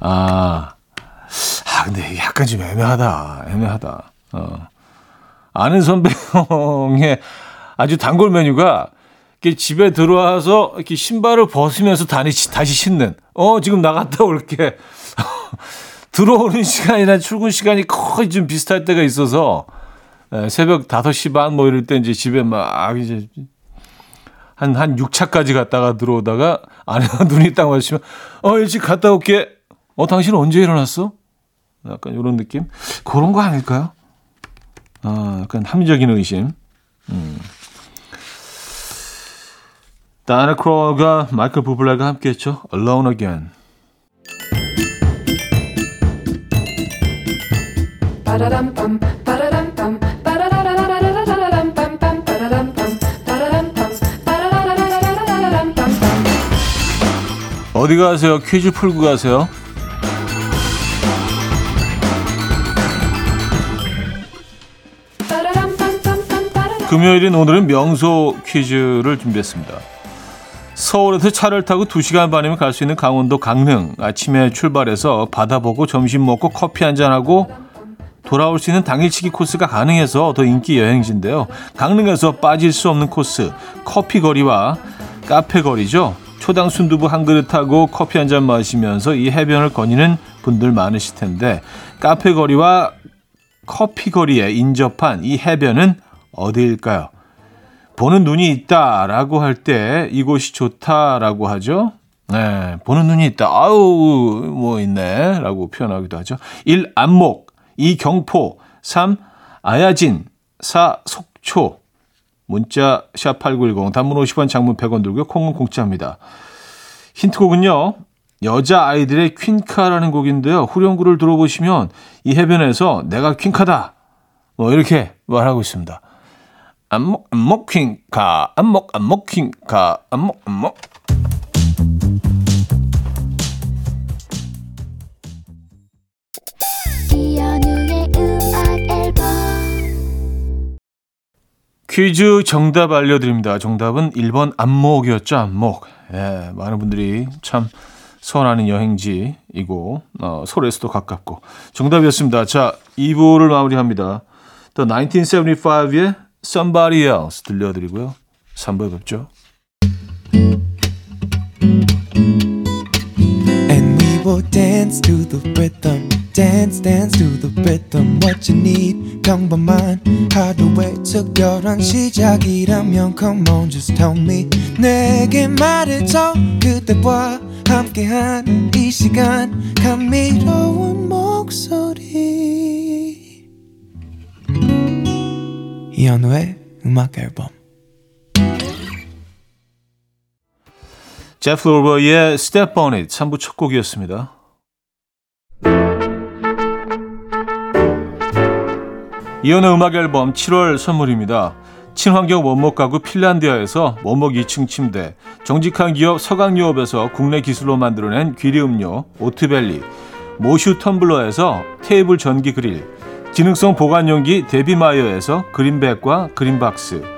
아, 0.00 0.74
아, 0.80 1.84
근데 1.84 2.18
약간 2.18 2.46
좀 2.46 2.60
애매하다. 2.62 3.46
애매하다. 3.48 4.12
어. 4.32 4.66
아는 5.54 5.80
선배 5.80 6.10
형의 6.32 7.20
아주 7.76 7.96
단골 7.96 8.30
메뉴가 8.30 8.88
이렇게 9.40 9.56
집에 9.56 9.92
들어와서 9.92 10.72
이렇게 10.76 10.94
신발을 10.96 11.46
벗으면서 11.48 12.04
다시, 12.06 12.50
다시 12.50 12.74
신는. 12.74 13.14
어, 13.34 13.60
지금 13.60 13.80
나갔다 13.80 14.24
올게. 14.24 14.76
들어오는 16.10 16.64
시간이나 16.64 17.18
출근 17.18 17.50
시간이 17.50 17.86
거의 17.86 18.28
좀 18.30 18.48
비슷할 18.48 18.84
때가 18.84 19.02
있어서 19.02 19.66
에, 20.32 20.48
새벽 20.48 20.88
5시 20.88 21.32
반 21.32 21.54
뭐 21.54 21.68
이럴 21.68 21.86
때 21.86 21.94
이제 21.96 22.12
집에 22.12 22.42
막 22.42 22.98
이제 22.98 23.28
한, 24.58 24.74
한 24.74 24.96
6차까지 24.96 25.54
갔다가 25.54 25.96
들어오다가 25.96 26.60
아내가 26.84 27.24
눈이 27.30 27.54
딱 27.54 27.70
마주치면 27.70 28.00
어, 28.42 28.58
일찍 28.58 28.80
갔다 28.80 29.12
올게. 29.12 29.48
어, 29.94 30.06
당신 30.06 30.34
언제 30.34 30.60
일어났어? 30.60 31.12
약간 31.88 32.12
이런 32.14 32.36
느낌? 32.36 32.66
그런 33.04 33.32
거 33.32 33.40
아닐까요? 33.40 33.92
아, 35.02 35.38
약간 35.42 35.64
합리적인 35.64 36.10
의심. 36.10 36.50
음. 37.10 37.38
다나 40.24 40.56
크로가 40.56 41.28
마이클 41.30 41.62
부블레가 41.62 42.04
함께 42.04 42.30
했죠. 42.30 42.62
Alone 42.74 43.12
Again. 43.12 43.50
어디 57.78 57.96
가세요? 57.96 58.40
퀴즈 58.40 58.72
풀고 58.72 59.00
가세요. 59.00 59.48
금요일인 66.88 67.34
오늘은 67.34 67.66
명소 67.68 68.36
퀴즈를 68.46 69.18
준비했습니다. 69.18 69.74
서울에서 70.74 71.30
차를 71.30 71.64
타고 71.64 71.84
2시간 71.84 72.30
반이면 72.32 72.56
갈 72.56 72.72
수 72.72 72.82
있는 72.82 72.96
강원도 72.96 73.38
강릉. 73.38 73.94
아침에 73.98 74.50
출발해서 74.50 75.28
바다 75.30 75.60
보고 75.60 75.86
점심 75.86 76.24
먹고 76.24 76.48
커피 76.48 76.84
한잔하고 76.84 77.48
돌아올 78.24 78.58
수 78.58 78.70
있는 78.70 78.84
당일치기 78.84 79.30
코스가 79.30 79.66
가능해서 79.68 80.34
더 80.34 80.44
인기 80.44 80.80
여행지인데요. 80.80 81.46
강릉에서 81.76 82.32
빠질 82.36 82.72
수 82.72 82.88
없는 82.90 83.08
코스, 83.08 83.52
커피 83.84 84.20
거리와 84.20 84.76
카페 85.26 85.62
거리죠. 85.62 86.16
초당 86.48 86.70
순두부 86.70 87.08
한 87.08 87.26
그릇하고 87.26 87.88
커피 87.88 88.16
한 88.16 88.26
잔 88.26 88.42
마시면서 88.44 89.14
이 89.14 89.30
해변을 89.30 89.68
거니는 89.74 90.16
분들 90.40 90.72
많으실 90.72 91.14
텐데 91.14 91.60
카페 92.00 92.32
거리와 92.32 92.92
커피 93.66 94.10
거리에 94.10 94.52
인접한 94.52 95.24
이 95.24 95.36
해변은 95.36 96.00
어디일까요? 96.32 97.10
보는 97.96 98.24
눈이 98.24 98.50
있다라고 98.50 99.40
할 99.40 99.56
때 99.56 100.08
이곳이 100.10 100.54
좋다라고 100.54 101.48
하죠. 101.48 101.92
네, 102.28 102.78
보는 102.82 103.08
눈이 103.08 103.26
있다. 103.26 103.46
아우, 103.46 104.40
뭐 104.50 104.80
있네. 104.80 105.40
라고 105.40 105.70
표현하기도 105.70 106.16
하죠. 106.16 106.36
1. 106.64 106.92
안목 106.94 107.52
2. 107.76 107.98
경포 107.98 108.58
3. 108.80 109.18
아야진 109.60 110.24
4. 110.60 111.00
속초 111.04 111.80
문자 112.48 113.04
샵8910 113.12 113.92
단문 113.92 114.16
50원 114.16 114.48
장문 114.48 114.76
100원 114.76 115.04
들고요. 115.04 115.24
콩은 115.26 115.52
공짜입니다. 115.52 116.16
힌트곡은요. 117.14 117.94
여자 118.42 118.84
아이들의 118.86 119.34
퀸카라는 119.34 120.10
곡인데요. 120.10 120.62
후렴구를 120.62 121.18
들어보시면 121.18 121.90
이 122.24 122.34
해변에서 122.34 123.04
내가 123.06 123.36
퀸카다. 123.36 123.94
뭐 124.56 124.72
이렇게 124.72 125.12
말하고 125.26 125.60
있습니다. 125.60 126.00
안목 126.88 127.28
안목 127.30 127.68
퀸카 127.68 128.52
안목 128.56 128.88
안목 128.94 129.26
퀸카 129.26 129.98
안목 130.10 130.40
안목 130.46 130.78
퀴즈 141.98 142.44
정답 142.44 142.92
알려드립니다. 142.92 143.58
정답은 143.58 144.12
1번 144.12 144.54
안목이었죠. 144.56 145.36
안목. 145.36 145.84
예, 146.14 146.52
많은 146.54 146.78
분들이 146.78 147.26
참 147.42 147.68
선호하는 148.20 148.68
여행지이고 148.68 150.02
어, 150.20 150.44
서울에서도 150.46 150.88
가깝고 150.88 151.40
정답이었습니다. 151.72 152.44
자, 152.44 152.76
2부를 152.96 153.50
마무리합니다. 153.50 154.22
또 154.74 154.86
1975의 154.86 156.14
Somebody 156.44 157.02
Else 157.02 157.42
들려드리고요. 157.42 158.14
3부에 158.54 158.92
뵙죠. 158.92 159.26
Dance 164.38 165.00
to 165.02 165.24
the 165.24 165.38
rhythm 165.58 166.08
dance 166.32 166.80
dance 166.80 167.18
to 167.18 167.24
the 167.24 167.48
rhythm 167.62 168.20
what 168.22 168.48
you 168.48 168.56
need 168.56 169.20
평범한 169.22 170.00
하루의 170.32 171.02
특별한 171.02 171.80
시작이라면 171.80 173.16
come 173.18 173.44
on 173.50 173.68
just 173.68 173.94
tell 173.96 174.16
me 174.16 174.48
내게 174.78 175.48
말해줘 175.48 176.34
그대와 176.62 177.40
함께한 177.66 178.70
이 178.76 178.90
시간 178.90 179.74
감미로운 179.74 181.08
목소리 181.08 182.38
이현우의 185.92 186.56
음악 186.86 187.18
앨범 187.18 187.57
제프 191.40 191.68
로버의 191.68 192.34
Step 192.34 192.72
on 192.76 192.94
It 192.94 193.16
3부 193.16 193.38
첫 193.38 193.56
곡이었습니다. 193.56 194.32
이현우의 199.44 199.72
음악 199.72 199.94
앨범 199.94 200.32
7월 200.32 200.78
선물입니다. 200.78 201.54
친환경 201.94 202.44
원목 202.44 202.74
가구 202.74 202.98
핀란디아에서 202.98 203.98
원목 204.02 204.32
2층 204.32 204.66
침대, 204.66 205.14
정직한 205.44 205.94
기업 205.94 206.20
서강유업에서 206.20 207.12
국내 207.12 207.40
기술로 207.40 207.76
만들어낸 207.76 208.34
귀리 208.34 208.60
음료 208.60 209.04
오트벨리, 209.20 209.80
모슈 210.38 210.80
텀블러에서 210.80 211.62
테이블 211.82 212.18
전기 212.18 212.52
그릴, 212.52 212.84
기능성 213.32 213.76
보관용기 213.76 214.48
데비마이어에서 214.48 215.44
그린백과 215.52 216.30
그린박스, 216.34 217.17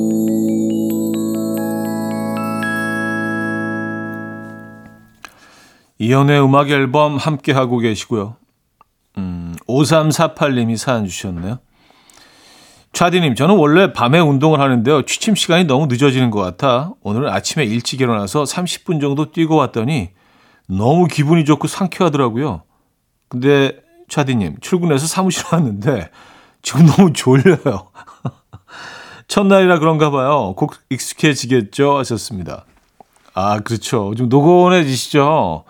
이연의 6.11 6.43
음악 6.43 6.69
앨범 6.69 7.15
함께 7.15 7.53
하고 7.53 7.77
계시고요. 7.77 8.35
음, 9.17 9.55
5348님이 9.65 10.75
사연 10.75 11.05
주셨네요. 11.07 11.59
차디님, 12.91 13.35
저는 13.35 13.55
원래 13.55 13.93
밤에 13.93 14.19
운동을 14.19 14.59
하는데요. 14.59 15.03
취침 15.03 15.35
시간이 15.35 15.63
너무 15.63 15.87
늦어지는 15.87 16.29
것 16.29 16.41
같아. 16.41 16.91
오늘은 17.01 17.29
아침에 17.29 17.63
일찍 17.63 18.01
일어나서 18.01 18.43
30분 18.43 18.99
정도 18.99 19.31
뛰고 19.31 19.55
왔더니 19.55 20.09
너무 20.67 21.07
기분이 21.07 21.45
좋고 21.45 21.69
상쾌하더라고요. 21.69 22.63
근데 23.29 23.77
차디님, 24.09 24.57
출근해서 24.59 25.07
사무실 25.07 25.45
왔는데 25.49 26.09
지금 26.61 26.87
너무 26.87 27.13
졸려요. 27.13 27.89
첫날이라 29.29 29.79
그런가 29.79 30.09
봐요. 30.09 30.55
곧 30.57 30.71
익숙해지겠죠? 30.89 31.99
하셨습니다. 31.99 32.65
아, 33.33 33.61
그렇죠. 33.61 34.13
좀 34.17 34.27
노곤해지시죠? 34.27 35.63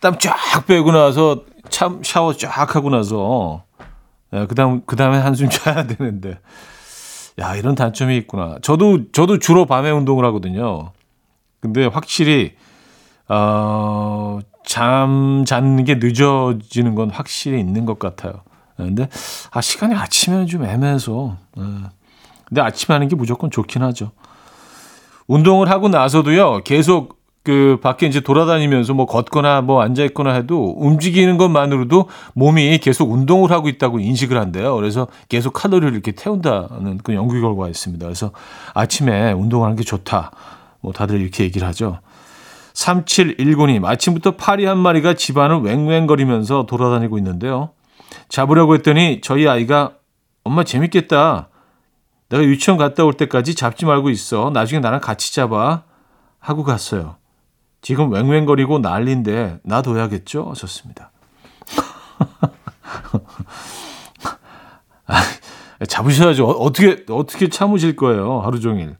땀 0.00 0.18
쫙 0.18 0.36
빼고 0.66 0.92
나서 0.92 1.44
참 1.70 2.02
샤워 2.04 2.32
쫙 2.34 2.74
하고 2.74 2.90
나서 2.90 3.64
예, 4.32 4.46
그다음 4.46 4.82
그다음에 4.86 5.18
한숨 5.18 5.48
자야 5.50 5.86
되는데 5.86 6.38
야 7.40 7.54
이런 7.54 7.74
단점이 7.74 8.16
있구나. 8.18 8.56
저도 8.62 9.10
저도 9.12 9.38
주로 9.38 9.64
밤에 9.66 9.90
운동을 9.90 10.24
하거든요. 10.26 10.92
근데 11.60 11.86
확실히 11.86 12.54
어, 13.28 14.38
잠 14.64 15.44
자는 15.46 15.84
게 15.84 15.96
늦어지는 15.96 16.94
건 16.94 17.10
확실히 17.10 17.60
있는 17.60 17.84
것 17.84 17.98
같아요. 17.98 18.42
예, 18.80 18.84
근데 18.84 19.08
아 19.50 19.60
시간이 19.60 19.94
아침에는 19.94 20.46
좀 20.46 20.64
애매해서. 20.64 21.36
예. 21.58 21.62
근데 22.44 22.60
아침에 22.60 22.94
하는 22.94 23.08
게 23.08 23.16
무조건 23.16 23.50
좋긴 23.50 23.82
하죠. 23.82 24.12
운동을 25.26 25.70
하고 25.70 25.88
나서도요 25.88 26.62
계속 26.64 27.17
그 27.42 27.78
밖에 27.82 28.06
이제 28.06 28.20
돌아다니면서 28.20 28.94
뭐 28.94 29.06
걷거나 29.06 29.62
뭐 29.62 29.80
앉아 29.80 30.04
있거나 30.04 30.34
해도 30.34 30.74
움직이는 30.76 31.38
것만으로도 31.38 32.08
몸이 32.34 32.78
계속 32.78 33.10
운동을 33.10 33.50
하고 33.50 33.68
있다고 33.68 34.00
인식을 34.00 34.38
한대요. 34.38 34.74
그래서 34.76 35.06
계속 35.28 35.52
칼로리를 35.54 35.92
이렇게 35.92 36.12
태운다는 36.12 36.98
그 37.02 37.14
연구 37.14 37.40
결과가 37.40 37.68
있습니다. 37.68 38.04
그래서 38.04 38.32
아침에 38.74 39.32
운동하는 39.32 39.76
게 39.76 39.82
좋다. 39.82 40.30
뭐 40.80 40.92
다들 40.92 41.20
이렇게 41.20 41.44
얘기를 41.44 41.66
하죠. 41.68 42.00
3719님, 42.74 43.84
아침부터 43.84 44.36
파리 44.36 44.64
한 44.64 44.78
마리가 44.78 45.14
집안을 45.14 45.62
웽웽거리면서 45.62 46.66
돌아다니고 46.66 47.18
있는데요. 47.18 47.70
잡으려고 48.28 48.74
했더니 48.74 49.20
저희 49.22 49.48
아이가 49.48 49.92
엄마 50.44 50.64
재밌겠다. 50.64 51.48
내가 52.28 52.44
유치원 52.44 52.78
갔다 52.78 53.04
올 53.04 53.14
때까지 53.14 53.54
잡지 53.54 53.84
말고 53.84 54.10
있어. 54.10 54.50
나중에 54.50 54.80
나랑 54.80 55.00
같이 55.00 55.34
잡아. 55.34 55.82
하고 56.38 56.62
갔어요. 56.62 57.16
지금 57.80 58.10
웽웽거리고 58.10 58.80
난리인데 58.80 59.60
놔둬야겠죠? 59.64 60.50
하셨습니다. 60.50 61.10
아, 65.06 65.22
잡으셔야죠. 65.86 66.46
어 66.46 66.72
떻게 66.72 67.04
어떻게 67.08 67.48
참으실 67.48 67.96
거예요? 67.96 68.40
하루 68.40 68.60
종일. 68.60 68.96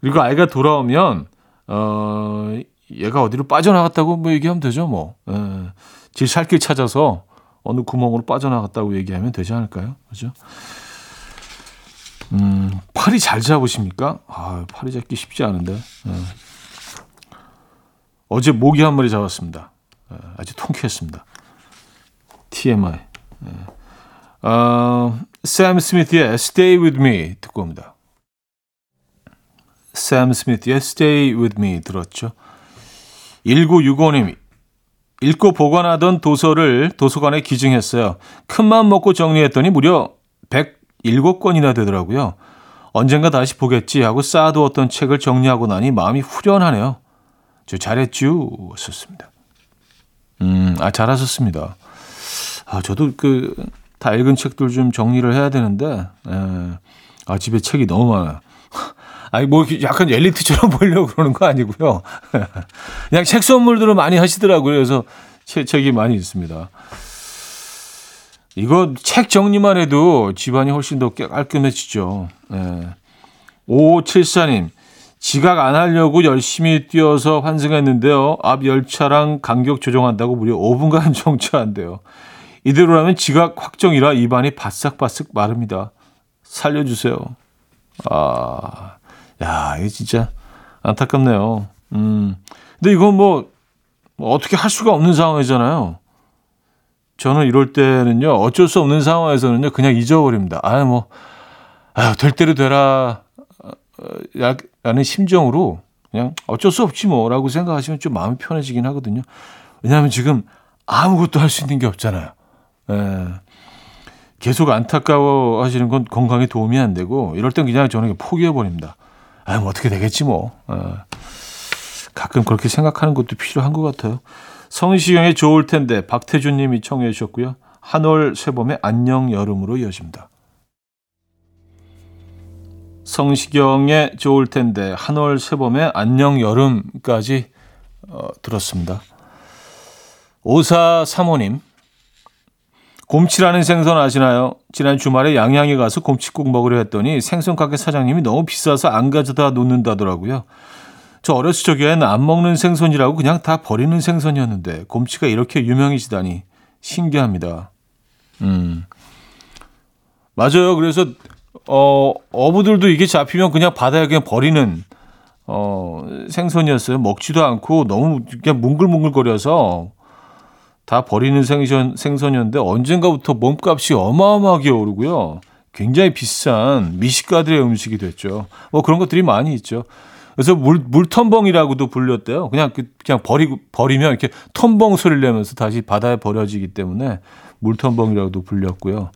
그리고 0.00 0.20
아이가 0.20 0.46
돌아오면 0.46 1.26
어 1.68 2.58
얘가 2.90 3.22
어디로 3.22 3.44
빠져나갔다고 3.44 4.16
뭐 4.16 4.32
얘기하면 4.32 4.60
되죠, 4.60 4.86
뭐. 4.86 5.14
예, 5.28 5.72
질 6.12 6.28
살길 6.28 6.58
찾아서 6.58 7.24
어느 7.62 7.82
구멍으로 7.82 8.24
빠져나갔다고 8.24 8.96
얘기하면 8.96 9.32
되지 9.32 9.52
않을까요? 9.52 9.96
그죠? 10.08 10.32
음, 12.32 12.70
팔이 12.94 13.18
잘 13.18 13.40
잡으십니까? 13.40 14.20
아, 14.26 14.66
팔이 14.72 14.92
잡기 14.92 15.16
쉽지 15.16 15.42
않은데. 15.44 15.74
예. 15.74 16.12
어제 18.28 18.52
모기 18.52 18.82
한 18.82 18.94
마리 18.94 19.08
잡았습니다. 19.10 19.70
예, 20.12 20.16
아주 20.36 20.54
통쾌했습니다. 20.56 21.24
TMI. 22.50 22.92
예. 22.92 24.48
어, 24.48 25.18
샘 25.44 25.78
스미스의 25.78 26.34
Stay 26.34 26.76
With 26.76 27.00
Me 27.00 27.34
듣고 27.40 27.62
옵니다. 27.62 27.94
샘 29.92 30.32
스미스의 30.32 30.76
Stay 30.76 31.34
With 31.34 31.56
Me 31.58 31.80
들었죠. 31.80 32.32
1965님 33.46 34.36
읽고 35.22 35.52
보관하던 35.52 36.20
도서를 36.20 36.90
도서관에 36.96 37.40
기증했어요. 37.40 38.16
큰맘 38.46 38.88
먹고 38.88 39.12
정리했더니 39.12 39.70
무려 39.70 40.12
107권이나 40.50 41.74
되더라고요. 41.74 42.34
언젠가 42.92 43.30
다시 43.30 43.56
보겠지 43.56 44.02
하고 44.02 44.22
쌓아두었던 44.22 44.88
책을 44.88 45.18
정리하고 45.18 45.66
나니 45.66 45.90
마음이 45.90 46.20
후련하네요. 46.20 46.96
저 47.66 47.76
잘했쥬. 47.76 48.74
썼습니다. 48.76 49.30
음, 50.42 50.76
아, 50.80 50.90
잘하셨습니다. 50.90 51.76
아, 52.66 52.82
저도 52.82 53.12
그, 53.16 53.54
다 53.98 54.14
읽은 54.14 54.36
책들 54.36 54.68
좀 54.68 54.92
정리를 54.92 55.32
해야 55.32 55.50
되는데, 55.50 56.06
에, 56.28 56.78
아, 57.26 57.38
집에 57.38 57.58
책이 57.58 57.86
너무 57.86 58.12
많아요. 58.12 58.40
아니, 59.32 59.46
뭐, 59.46 59.66
약간 59.82 60.10
엘리트처럼 60.10 60.70
보이려고 60.78 61.08
그러는 61.08 61.32
거 61.32 61.46
아니고요. 61.46 62.02
그냥 63.10 63.24
책 63.24 63.42
선물들을 63.42 63.94
많이 63.94 64.16
하시더라고요. 64.16 64.74
그래서 64.74 65.04
책, 65.44 65.66
책이 65.66 65.92
많이 65.92 66.14
있습니다. 66.14 66.70
이거 68.56 68.94
책 69.02 69.28
정리만 69.28 69.76
해도 69.76 70.32
집안이 70.34 70.70
훨씬 70.70 70.98
더 70.98 71.10
깔끔해지죠. 71.10 72.28
네. 72.48 72.88
5574님, 73.68 74.70
지각 75.18 75.58
안 75.58 75.74
하려고 75.74 76.24
열심히 76.24 76.86
뛰어서 76.86 77.40
환승했는데요. 77.40 78.38
앞 78.42 78.64
열차랑 78.64 79.40
간격 79.40 79.80
조정한다고 79.80 80.36
무려 80.36 80.56
5분간 80.56 81.14
정차한대요. 81.16 82.00
이대로라면 82.64 83.16
지각 83.16 83.54
확정이라 83.62 84.12
입안이 84.12 84.52
바싹바싹 84.52 85.28
마릅니다. 85.32 85.92
살려주세요. 86.42 87.16
아, 88.10 88.96
야, 89.42 89.76
이거 89.78 89.88
진짜 89.88 90.30
안타깝네요. 90.82 91.66
음. 91.92 92.36
근데 92.78 92.92
이건 92.92 93.14
뭐, 93.14 93.50
뭐 94.16 94.34
어떻게 94.34 94.56
할 94.56 94.68
수가 94.70 94.92
없는 94.92 95.12
상황이잖아요. 95.12 95.98
저는 97.16 97.46
이럴 97.46 97.72
때는요, 97.72 98.32
어쩔 98.32 98.68
수 98.68 98.80
없는 98.80 99.00
상황에서는요, 99.00 99.70
그냥 99.70 99.96
잊어버립니다. 99.96 100.60
아, 100.62 100.84
뭐, 100.84 101.06
아, 101.94 102.14
될 102.14 102.32
대로 102.32 102.54
되라, 102.54 103.22
라는 104.82 105.02
심정으로 105.02 105.80
그냥 106.10 106.34
어쩔 106.46 106.70
수 106.70 106.82
없지 106.82 107.06
뭐라고 107.06 107.48
생각하시면 107.48 108.00
좀 108.00 108.12
마음이 108.14 108.36
편해지긴 108.36 108.86
하거든요. 108.86 109.22
왜냐하면 109.82 110.10
지금 110.10 110.42
아무것도 110.86 111.40
할 111.40 111.48
수 111.48 111.62
있는 111.62 111.78
게 111.78 111.86
없잖아요. 111.86 112.30
예. 112.90 113.26
계속 114.38 114.70
안타까워 114.70 115.64
하시는 115.64 115.88
건 115.88 116.04
건강에 116.04 116.46
도움이 116.46 116.78
안 116.78 116.94
되고 116.94 117.34
이럴 117.36 117.52
땐 117.52 117.66
그냥 117.66 117.88
저는 117.88 118.16
포기해 118.18 118.52
버립니다. 118.52 118.96
아, 119.44 119.58
뭐 119.58 119.68
어떻게 119.70 119.88
되겠지 119.88 120.24
뭐. 120.24 120.52
예. 120.70 120.76
가끔 122.14 122.44
그렇게 122.44 122.68
생각하는 122.68 123.14
것도 123.14 123.36
필요한 123.36 123.72
것 123.72 123.82
같아요. 123.82 124.20
성시경의 124.68 125.34
좋을 125.34 125.66
텐데 125.66 126.06
박태준 126.06 126.56
님이 126.56 126.80
청해 126.80 127.12
주셨고요. 127.12 127.56
한올 127.80 128.34
세범의 128.34 128.78
안녕 128.82 129.30
여름으로 129.30 129.76
이어집니다. 129.76 130.28
성시경의 133.06 134.16
좋을 134.18 134.48
텐데 134.48 134.92
한월 134.98 135.38
세범의 135.38 135.92
안녕 135.94 136.40
여름까지 136.40 137.46
어, 138.08 138.28
들었습니다. 138.42 139.00
오사 140.42 141.04
사모님 141.06 141.60
곰치라는 143.06 143.62
생선 143.62 143.96
아시나요? 143.96 144.54
지난 144.72 144.98
주말에 144.98 145.36
양양에 145.36 145.76
가서 145.76 146.00
곰치국 146.00 146.50
먹으려 146.50 146.78
했더니 146.78 147.20
생선 147.20 147.54
가게 147.54 147.76
사장님이 147.76 148.22
너무 148.22 148.44
비싸서 148.44 148.88
안 148.88 149.10
가져다 149.10 149.50
놓는다더라고요. 149.50 150.44
저 151.22 151.32
어렸을 151.34 151.62
적에는 151.62 152.02
안 152.04 152.26
먹는 152.26 152.56
생선이라고 152.56 153.14
그냥 153.14 153.40
다 153.40 153.58
버리는 153.58 154.00
생선이었는데 154.00 154.86
곰치가 154.88 155.28
이렇게 155.28 155.64
유명해지다니 155.64 156.42
신기합니다. 156.80 157.70
음. 158.42 158.84
맞아요. 160.34 160.74
그래서 160.74 161.06
어, 161.68 162.14
어부들도 162.32 162.88
이게 162.88 163.06
잡히면 163.06 163.50
그냥 163.50 163.74
바다에 163.74 164.06
그냥 164.06 164.22
버리는 164.24 164.84
어, 165.46 166.06
생선이었어요. 166.28 166.98
먹지도 166.98 167.44
않고 167.44 167.84
너무 167.84 168.20
그냥 168.42 168.60
뭉글뭉글거려서 168.60 169.90
다 170.84 171.04
버리는 171.04 171.42
생선, 171.42 171.96
생선이었는데 171.96 172.58
언젠가부터 172.58 173.34
몸값이 173.34 173.94
어마어마하게 173.94 174.70
오르고요. 174.70 175.40
굉장히 175.72 176.14
비싼 176.14 176.98
미식가들의 176.98 177.60
음식이 177.60 177.98
됐죠. 177.98 178.46
뭐 178.72 178.82
그런 178.82 178.98
것들이 178.98 179.22
많이 179.22 179.52
있죠. 179.54 179.84
그래서 180.34 180.54
물, 180.54 180.84
물텀벙이라고도 180.84 181.90
불렸대요. 181.90 182.50
그냥, 182.50 182.70
그, 182.74 182.84
그냥 183.04 183.20
버리고, 183.22 183.58
버리면 183.72 184.10
이렇게 184.10 184.28
텀벙 184.52 184.96
소리를 184.96 185.20
내면서 185.20 185.54
다시 185.54 185.80
바다에 185.80 186.16
버려지기 186.16 186.68
때문에 186.68 187.20
물텀벙이라고도 187.62 188.44
불렸고요. 188.44 189.10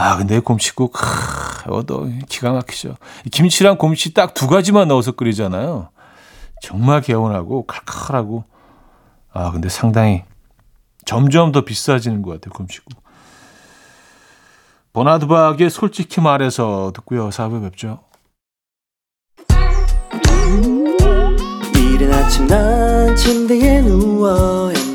아, 0.00 0.16
근데 0.16 0.38
곰치국, 0.38 1.02
하, 1.02 1.62
이것도 1.66 2.08
기가 2.28 2.52
막히죠. 2.52 2.94
김치랑 3.32 3.78
곰치 3.78 4.14
딱 4.14 4.32
두 4.32 4.46
가지만 4.46 4.86
넣어서 4.88 5.10
끓이잖아요. 5.10 5.88
정말 6.62 7.00
개운하고 7.00 7.66
칼칼하고. 7.66 8.44
아, 9.32 9.50
근데 9.50 9.68
상당히 9.68 10.22
점점 11.04 11.50
더 11.50 11.64
비싸지는 11.64 12.22
것 12.22 12.30
같아요, 12.32 12.52
곰치국. 12.54 12.92
버나드박의 14.92 15.68
솔직히 15.68 16.20
말해서 16.20 16.92
듣고요. 16.94 17.30
4부 17.30 17.62
뵙죠. 17.62 17.98
이른 21.74 22.12
아침 22.12 22.46
난 22.46 23.16
침대에 23.16 23.80
누워 23.82 24.72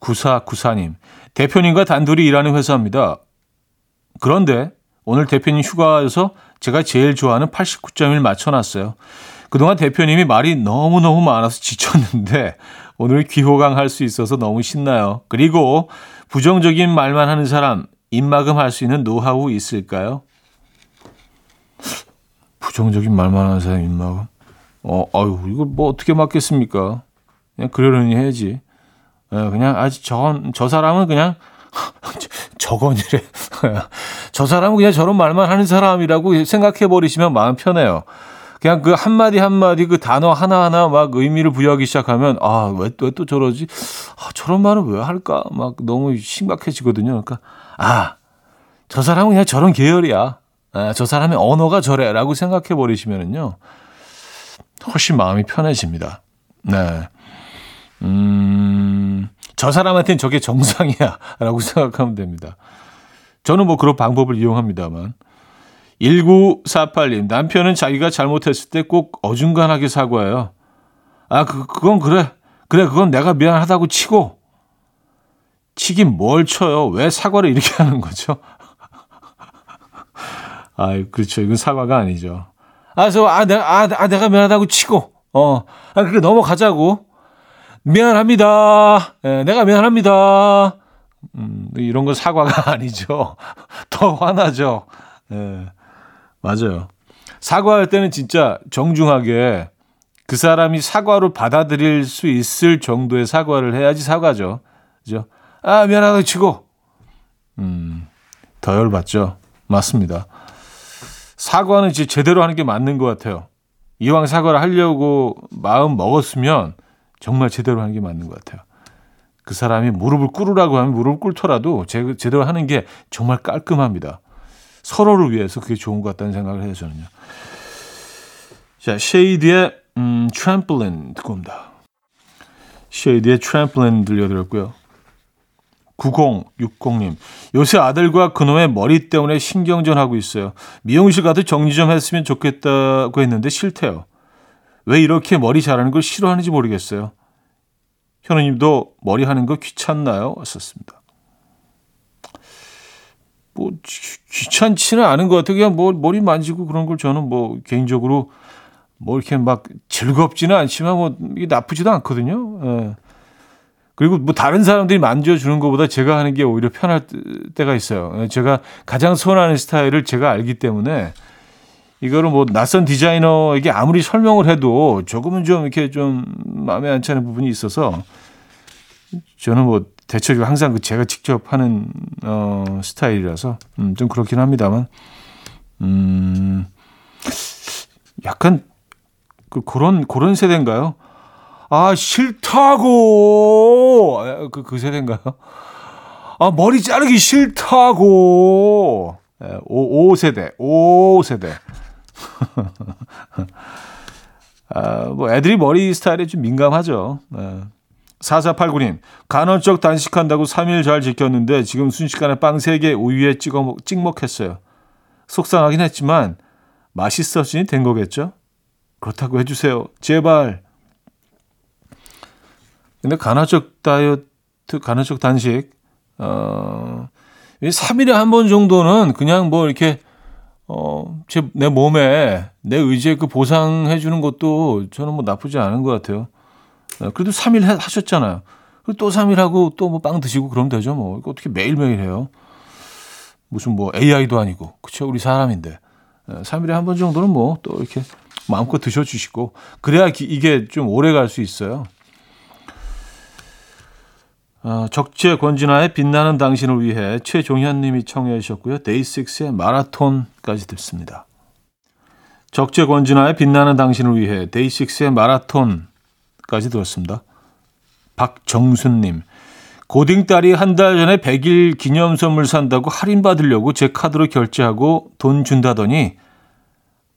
9494님, 0.00 0.94
대표님과 1.34 1.84
단둘이 1.84 2.24
일하는 2.26 2.54
회사입니다. 2.54 3.18
그런데 4.20 4.70
오늘 5.04 5.26
대표님 5.26 5.62
휴가여서 5.62 6.34
제가 6.60 6.82
제일 6.82 7.14
좋아하는 7.14 7.48
89.1 7.48 8.20
맞춰놨어요. 8.20 8.94
그동안 9.50 9.76
대표님이 9.76 10.24
말이 10.24 10.56
너무너무 10.56 11.22
많아서 11.22 11.60
지쳤는데 11.60 12.56
오늘 12.98 13.22
귀호강 13.24 13.76
할 13.76 13.88
수 13.88 14.04
있어서 14.04 14.36
너무 14.36 14.60
신나요. 14.62 15.22
그리고 15.28 15.88
부정적인 16.28 16.90
말만 16.90 17.28
하는 17.28 17.46
사람 17.46 17.86
입막음 18.10 18.58
할 18.58 18.70
수 18.70 18.84
있는 18.84 19.04
노하우 19.04 19.50
있을까요? 19.50 20.22
부정적인 22.60 23.14
말만 23.14 23.46
하는 23.46 23.60
사람 23.60 23.82
입막음? 23.84 24.24
어, 24.82 25.04
아유, 25.14 25.38
이걸 25.48 25.66
뭐 25.66 25.88
어떻게 25.88 26.12
맞겠습니까? 26.14 27.02
그냥 27.56 27.70
그러려니 27.70 28.14
해야지. 28.16 28.60
예, 29.32 29.50
그냥 29.50 29.76
아직 29.76 30.04
저건 30.04 30.52
저 30.54 30.68
사람은 30.68 31.06
그냥 31.06 31.34
저건이래. 32.58 33.22
저 34.32 34.46
사람은 34.46 34.76
그냥 34.76 34.92
저런 34.92 35.16
말만 35.16 35.50
하는 35.50 35.66
사람이라고 35.66 36.44
생각해 36.44 36.86
버리시면 36.88 37.32
마음 37.32 37.56
편해요. 37.56 38.04
그냥 38.60 38.82
그 38.82 38.92
한마디 38.92 39.38
한마디 39.38 39.86
그 39.86 39.98
단어 39.98 40.32
하나하나 40.32 40.88
막 40.88 41.14
의미를 41.14 41.52
부여하기 41.52 41.86
시작하면 41.86 42.38
아, 42.40 42.74
왜또왜또 42.76 43.24
저러지? 43.26 43.68
아, 44.16 44.30
저런 44.34 44.62
말을 44.62 44.82
왜 44.82 45.00
할까? 45.00 45.44
막 45.52 45.76
너무 45.82 46.16
심각해지거든요. 46.16 47.22
그러니까 47.22 47.38
아, 47.76 48.16
저 48.88 49.02
사람은 49.02 49.30
그냥 49.30 49.44
저런 49.44 49.72
계열이야. 49.72 50.38
아, 50.72 50.92
저 50.92 51.06
사람의 51.06 51.38
언어가 51.40 51.80
저래라고 51.80 52.34
생각해 52.34 52.74
버리시면은요. 52.74 53.56
훨씬 54.92 55.16
마음이 55.16 55.44
편해집니다. 55.44 56.22
네. 56.62 57.08
음, 58.02 59.28
저 59.56 59.72
사람한테는 59.72 60.18
저게 60.18 60.40
정상이야. 60.40 61.18
라고 61.40 61.60
생각하면 61.60 62.14
됩니다. 62.14 62.56
저는 63.44 63.66
뭐 63.66 63.76
그런 63.76 63.96
방법을 63.96 64.36
이용합니다만. 64.36 65.14
1948님, 66.00 67.26
남편은 67.26 67.74
자기가 67.74 68.10
잘못했을 68.10 68.70
때 68.70 68.82
꼭 68.82 69.18
어중간하게 69.22 69.88
사과해요. 69.88 70.52
아, 71.28 71.44
그, 71.44 71.66
그건 71.66 71.98
그래. 71.98 72.30
그래, 72.68 72.86
그건 72.86 73.10
내가 73.10 73.34
미안하다고 73.34 73.88
치고. 73.88 74.38
치긴 75.74 76.16
뭘 76.16 76.44
쳐요. 76.44 76.86
왜 76.88 77.10
사과를 77.10 77.50
이렇게 77.50 77.74
하는 77.82 78.00
거죠? 78.00 78.36
아, 80.76 81.02
그렇죠. 81.10 81.40
이건 81.40 81.56
사과가 81.56 81.96
아니죠. 81.98 82.46
아, 82.94 83.10
저, 83.10 83.26
아, 83.26 83.44
내가, 83.44 83.80
아, 83.80 83.88
아, 83.96 84.06
내가 84.08 84.28
미안하다고 84.28 84.66
치고, 84.66 85.12
어, 85.32 85.62
아, 85.94 86.02
그게 86.04 86.20
넘어가자고. 86.20 87.06
미안합니다. 87.88 89.14
예, 89.24 89.44
내가 89.44 89.64
미안합니다. 89.64 90.76
음, 91.36 91.70
이런 91.76 92.04
건 92.04 92.14
사과가 92.14 92.70
아니죠. 92.72 93.36
더 93.88 94.14
화나죠. 94.14 94.84
예, 95.32 95.66
맞아요. 96.42 96.88
사과할 97.40 97.86
때는 97.86 98.10
진짜 98.10 98.58
정중하게 98.70 99.70
그 100.26 100.36
사람이 100.36 100.82
사과로 100.82 101.32
받아들일 101.32 102.04
수 102.04 102.26
있을 102.26 102.80
정도의 102.80 103.26
사과를 103.26 103.74
해야지 103.74 104.02
사과죠. 104.02 104.60
그죠? 105.02 105.24
아, 105.62 105.86
미안하다 105.86 106.22
치고. 106.22 106.66
음, 107.58 108.06
더 108.60 108.74
열받죠. 108.74 109.38
맞습니다. 109.66 110.26
사과는 111.38 111.88
이제 111.90 112.04
제대로 112.04 112.42
하는 112.42 112.54
게 112.54 112.64
맞는 112.64 112.98
것 112.98 113.06
같아요. 113.06 113.46
이왕 113.98 114.26
사과를 114.26 114.60
하려고 114.60 115.36
마음 115.50 115.96
먹었으면 115.96 116.74
정말 117.20 117.50
제대로 117.50 117.80
하는 117.80 117.92
게 117.92 118.00
맞는 118.00 118.28
것 118.28 118.36
같아요. 118.36 118.62
그 119.44 119.54
사람이 119.54 119.92
무릎을 119.92 120.28
꿇으라고 120.28 120.76
하면 120.76 120.92
무릎을 120.92 121.20
꿇더라도 121.20 121.86
제, 121.86 122.16
제대로 122.16 122.44
하는 122.44 122.66
게 122.66 122.86
정말 123.10 123.38
깔끔합니다. 123.38 124.20
서로를 124.82 125.32
위해서 125.32 125.60
그게 125.60 125.74
좋은 125.74 126.00
것 126.02 126.10
같다는 126.10 126.32
생각을 126.32 126.62
해요, 126.62 126.74
저는요. 126.74 127.04
자, 128.78 128.98
SHAED의 128.98 129.74
음, 129.96 130.28
Trampoline 130.32 131.14
듣고 131.14 131.32
옵니다. 131.32 131.72
SHAED의 132.90 133.40
Trampoline 133.40 134.04
들려드렸고요. 134.04 134.74
9060님. 135.98 137.16
요새 137.54 137.78
아들과 137.78 138.32
그놈의 138.32 138.70
머리 138.70 139.08
때문에 139.08 139.38
신경전하고 139.38 140.16
있어요. 140.16 140.52
미용실 140.82 141.22
가도 141.22 141.42
정리 141.42 141.74
좀 141.74 141.90
했으면 141.90 142.24
좋겠다고 142.24 143.20
했는데 143.20 143.48
싫대요. 143.48 144.04
왜 144.88 145.02
이렇게 145.02 145.36
머리 145.36 145.60
자라는 145.60 145.90
걸 145.90 146.00
싫어하는지 146.00 146.50
모르겠어요. 146.50 147.12
현우님도 148.22 148.94
머리 149.02 149.24
하는 149.24 149.44
거 149.44 149.56
귀찮나요? 149.56 150.32
왔었습니다. 150.38 151.02
뭐 153.52 153.72
귀찮지는 154.30 155.04
않은 155.04 155.28
것 155.28 155.36
같아요. 155.36 155.56
그냥 155.56 155.76
뭐 155.76 155.92
머리 155.92 156.22
만지고 156.22 156.64
그런 156.64 156.86
걸 156.86 156.96
저는 156.96 157.28
뭐 157.28 157.58
개인적으로 157.64 158.30
뭐 158.96 159.18
이렇게 159.18 159.36
막 159.36 159.64
즐겁지는 159.90 160.56
않지만 160.56 160.96
뭐 160.96 161.16
이게 161.36 161.44
나쁘지도 161.44 161.90
않거든요. 161.90 162.60
예. 162.64 162.96
그리고 163.94 164.16
뭐 164.16 164.34
다른 164.34 164.64
사람들이 164.64 164.98
만져주는 164.98 165.58
것보다 165.58 165.86
제가 165.86 166.16
하는 166.16 166.32
게 166.32 166.44
오히려 166.44 166.70
편할 166.70 167.06
때가 167.54 167.74
있어요. 167.74 168.14
예, 168.22 168.28
제가 168.28 168.60
가장 168.86 169.14
선호하는 169.16 169.58
스타일을 169.58 170.04
제가 170.04 170.30
알기 170.30 170.54
때문에 170.54 171.12
이거를 172.00 172.30
뭐 172.30 172.46
낯선 172.46 172.84
디자이너에게 172.84 173.70
아무리 173.70 174.02
설명을 174.02 174.48
해도 174.48 175.02
조금은 175.04 175.44
좀 175.44 175.62
이렇게 175.62 175.90
좀 175.90 176.24
마음에 176.44 176.90
안 176.90 177.02
차는 177.02 177.24
부분이 177.24 177.48
있어서 177.48 178.02
저는 179.38 179.64
뭐 179.64 179.86
대체적으로 180.06 180.46
항상 180.46 180.72
그 180.72 180.80
제가 180.80 181.04
직접 181.04 181.52
하는 181.52 181.88
어 182.22 182.80
스타일이라서 182.82 183.58
음, 183.78 183.94
좀 183.94 184.08
그렇긴 184.08 184.38
합니다만 184.38 184.86
음 185.82 186.66
약간 188.24 188.64
그 189.50 189.60
그런 189.62 190.06
그런 190.06 190.34
세대인가요? 190.34 190.94
아 191.70 191.94
싫다고 191.94 192.88
그, 194.50 194.62
그 194.62 194.78
세대인가요? 194.78 195.18
아 196.38 196.50
머리 196.52 196.80
자르기 196.80 197.18
싫다고 197.18 199.18
예, 199.42 199.58
5, 199.64 200.14
5세대 200.14 200.56
5세대 200.58 201.50
아, 204.70 205.04
뭐 205.06 205.30
애들이 205.32 205.56
머리 205.56 205.92
스타일에 205.94 206.26
좀 206.26 206.42
민감하죠. 206.42 207.20
네. 207.30 207.60
4489님, 208.20 208.98
간헐적 209.28 209.80
단식한다고 209.80 210.44
3일 210.44 210.82
잘 210.84 211.00
지켰는데 211.00 211.62
지금 211.62 211.90
순식간에 211.90 212.34
빵 212.36 212.56
3개 212.56 212.98
우유에 213.00 213.38
찍어 213.38 213.62
먹, 213.62 213.84
찍먹했어요. 213.86 214.58
속상하긴 215.28 215.80
했지만 215.80 216.36
맛있어지니 216.92 217.64
된 217.66 217.82
거겠죠? 217.84 218.32
그렇다고 219.00 219.38
해주세요. 219.38 219.86
제발. 220.00 220.62
근데 223.00 223.16
간헐적 223.16 223.82
다이어트, 223.82 224.80
간헐적 224.82 225.20
단식, 225.20 225.70
어, 226.18 227.08
3일에 227.62 228.10
한 228.10 228.30
번 228.32 228.48
정도는 228.48 229.12
그냥 229.12 229.48
뭐 229.50 229.66
이렇게 229.66 230.00
어, 230.68 231.22
제, 231.28 231.42
내 231.54 231.68
몸에, 231.68 232.50
내 232.60 232.76
의지에 232.76 233.16
그 233.16 233.26
보상해 233.26 233.98
주는 233.98 234.20
것도 234.20 234.90
저는 234.90 235.14
뭐 235.14 235.24
나쁘지 235.24 235.58
않은 235.58 235.82
것 235.82 235.90
같아요. 235.90 236.28
네, 237.00 237.08
그래도 237.14 237.30
3일 237.30 237.62
하셨잖아요. 237.62 238.42
그리고 238.84 238.96
또 238.98 239.08
3일 239.10 239.36
하고 239.36 239.72
또 239.76 239.88
뭐 239.88 240.00
빵 240.00 240.20
드시고 240.20 240.48
그러면 240.50 240.68
되죠. 240.68 240.94
뭐. 240.94 241.18
이거 241.18 241.30
어떻게 241.30 241.48
매일매일 241.48 242.00
해요? 242.00 242.28
무슨 243.48 243.72
뭐 243.72 243.90
AI도 243.94 244.38
아니고. 244.38 244.74
그쵸? 244.82 245.08
우리 245.08 245.18
사람인데. 245.18 245.78
3일에 246.28 246.68
한 246.70 246.84
번 246.84 246.96
정도는 246.96 247.30
뭐 247.30 247.56
또 247.62 247.76
이렇게 247.78 248.02
마음껏 248.48 248.78
드셔주시고. 248.78 249.52
그래야 249.80 250.08
이게 250.08 250.66
좀 250.68 250.88
오래 250.88 251.12
갈 251.12 251.28
수 251.28 251.40
있어요. 251.40 251.84
어, 254.62 254.86
적재 254.90 255.36
권진아의 255.36 255.94
빛나는 255.94 256.36
당신을 256.36 256.82
위해 256.82 257.20
최종현 257.20 257.80
님이 257.80 258.04
청해 258.04 258.40
주셨고요. 258.40 258.78
데이식스의 258.78 259.52
마라톤까지 259.52 260.66
듣습니다. 260.66 261.26
적재 262.50 262.86
권진아의 262.86 263.36
빛나는 263.36 263.76
당신을 263.76 264.16
위해 264.18 264.50
데이식스의 264.50 265.12
마라톤까지 265.12 266.70
들었습니다. 266.70 267.22
박정순 268.16 269.00
님. 269.00 269.22
고딩 269.86 270.26
딸이 270.26 270.52
한 270.52 270.76
달 270.76 270.96
전에 270.98 271.16
100일 271.18 271.78
기념 271.78 272.16
선물 272.16 272.46
산다고 272.46 272.90
할인 272.90 273.22
받으려고 273.22 273.72
제 273.72 273.88
카드로 273.92 274.26
결제하고 274.26 275.12
돈 275.18 275.44
준다더니 275.44 276.16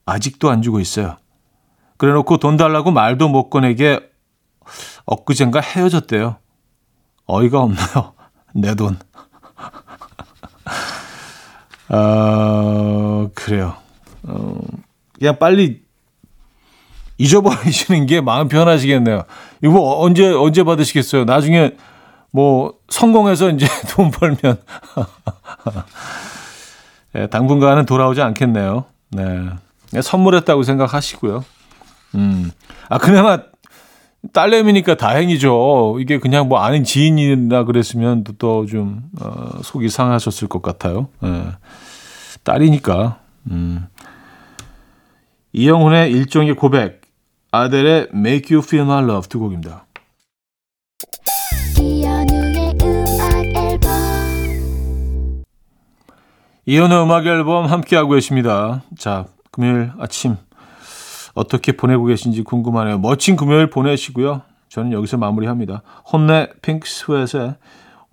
아직도 0.05 0.49
안 0.49 0.61
주고 0.61 0.79
있어요. 0.79 1.17
그래 1.97 2.13
놓고 2.13 2.37
돈 2.37 2.55
달라고 2.55 2.91
말도 2.91 3.27
못 3.29 3.49
꺼내게 3.49 3.99
엊그젠가 5.05 5.59
헤어졌대요. 5.59 6.37
어이가 7.31 7.61
없나요? 7.61 8.13
내 8.53 8.75
돈. 8.75 8.99
어, 11.89 13.29
그래요. 13.33 13.75
어, 14.23 14.59
그냥 15.17 15.39
빨리 15.39 15.81
잊어버리시는 17.17 18.05
게 18.07 18.19
마음 18.19 18.49
편하시겠네요. 18.49 19.23
이거 19.63 19.99
언제, 19.99 20.27
언제 20.33 20.63
받으시겠어요? 20.63 21.23
나중에 21.23 21.75
뭐 22.31 22.73
성공해서 22.89 23.49
이제 23.49 23.65
돈 23.91 24.11
벌면. 24.11 24.61
네, 27.13 27.27
당분간은 27.27 27.85
돌아오지 27.85 28.21
않겠네요. 28.21 28.85
네. 29.11 29.49
선물했다고 30.01 30.63
생각하시고요. 30.63 31.45
음. 32.15 32.51
아, 32.89 32.97
그나마 32.97 33.39
딸내미니까 34.33 34.95
다행이죠. 34.95 35.97
이게 35.99 36.19
그냥 36.19 36.47
뭐 36.47 36.59
아는 36.59 36.83
지인이나 36.83 37.63
그랬으면 37.63 38.23
또좀 38.23 39.03
어, 39.19 39.61
속이 39.63 39.89
상하셨을 39.89 40.47
것 40.47 40.61
같아요. 40.61 41.09
예. 41.23 41.43
딸이니까. 42.43 43.19
음. 43.49 43.87
이영훈의 45.53 46.11
일종의 46.11 46.55
고백, 46.55 47.01
아델의 47.51 48.09
Make 48.13 48.55
You 48.55 48.65
Feel 48.65 48.87
My 48.87 49.03
Love 49.03 49.27
두 49.27 49.39
곡입니다. 49.39 49.85
이현우의 56.65 57.03
음악 57.03 57.25
앨범 57.25 57.65
함께하고 57.65 58.11
계십니다. 58.11 58.83
자, 58.97 59.25
금요일 59.51 59.91
아침 59.99 60.37
어떻게 61.33 61.71
보내고 61.71 62.05
계신지 62.05 62.43
궁금하네요. 62.43 62.99
멋진 62.99 63.35
금요일 63.35 63.69
보내시고요. 63.69 64.41
저는 64.69 64.91
여기서 64.93 65.17
마무리합니다. 65.17 65.81
혼내 66.11 66.49
핑크 66.61 66.87
스웨트의 66.87 67.55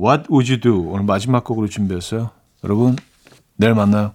What 0.00 0.24
Would 0.30 0.52
You 0.52 0.60
Do 0.60 0.92
오늘 0.92 1.04
마지막 1.04 1.44
곡으로 1.44 1.68
준비했어요. 1.68 2.30
여러분 2.64 2.96
내일 3.56 3.74
만나요. 3.74 4.12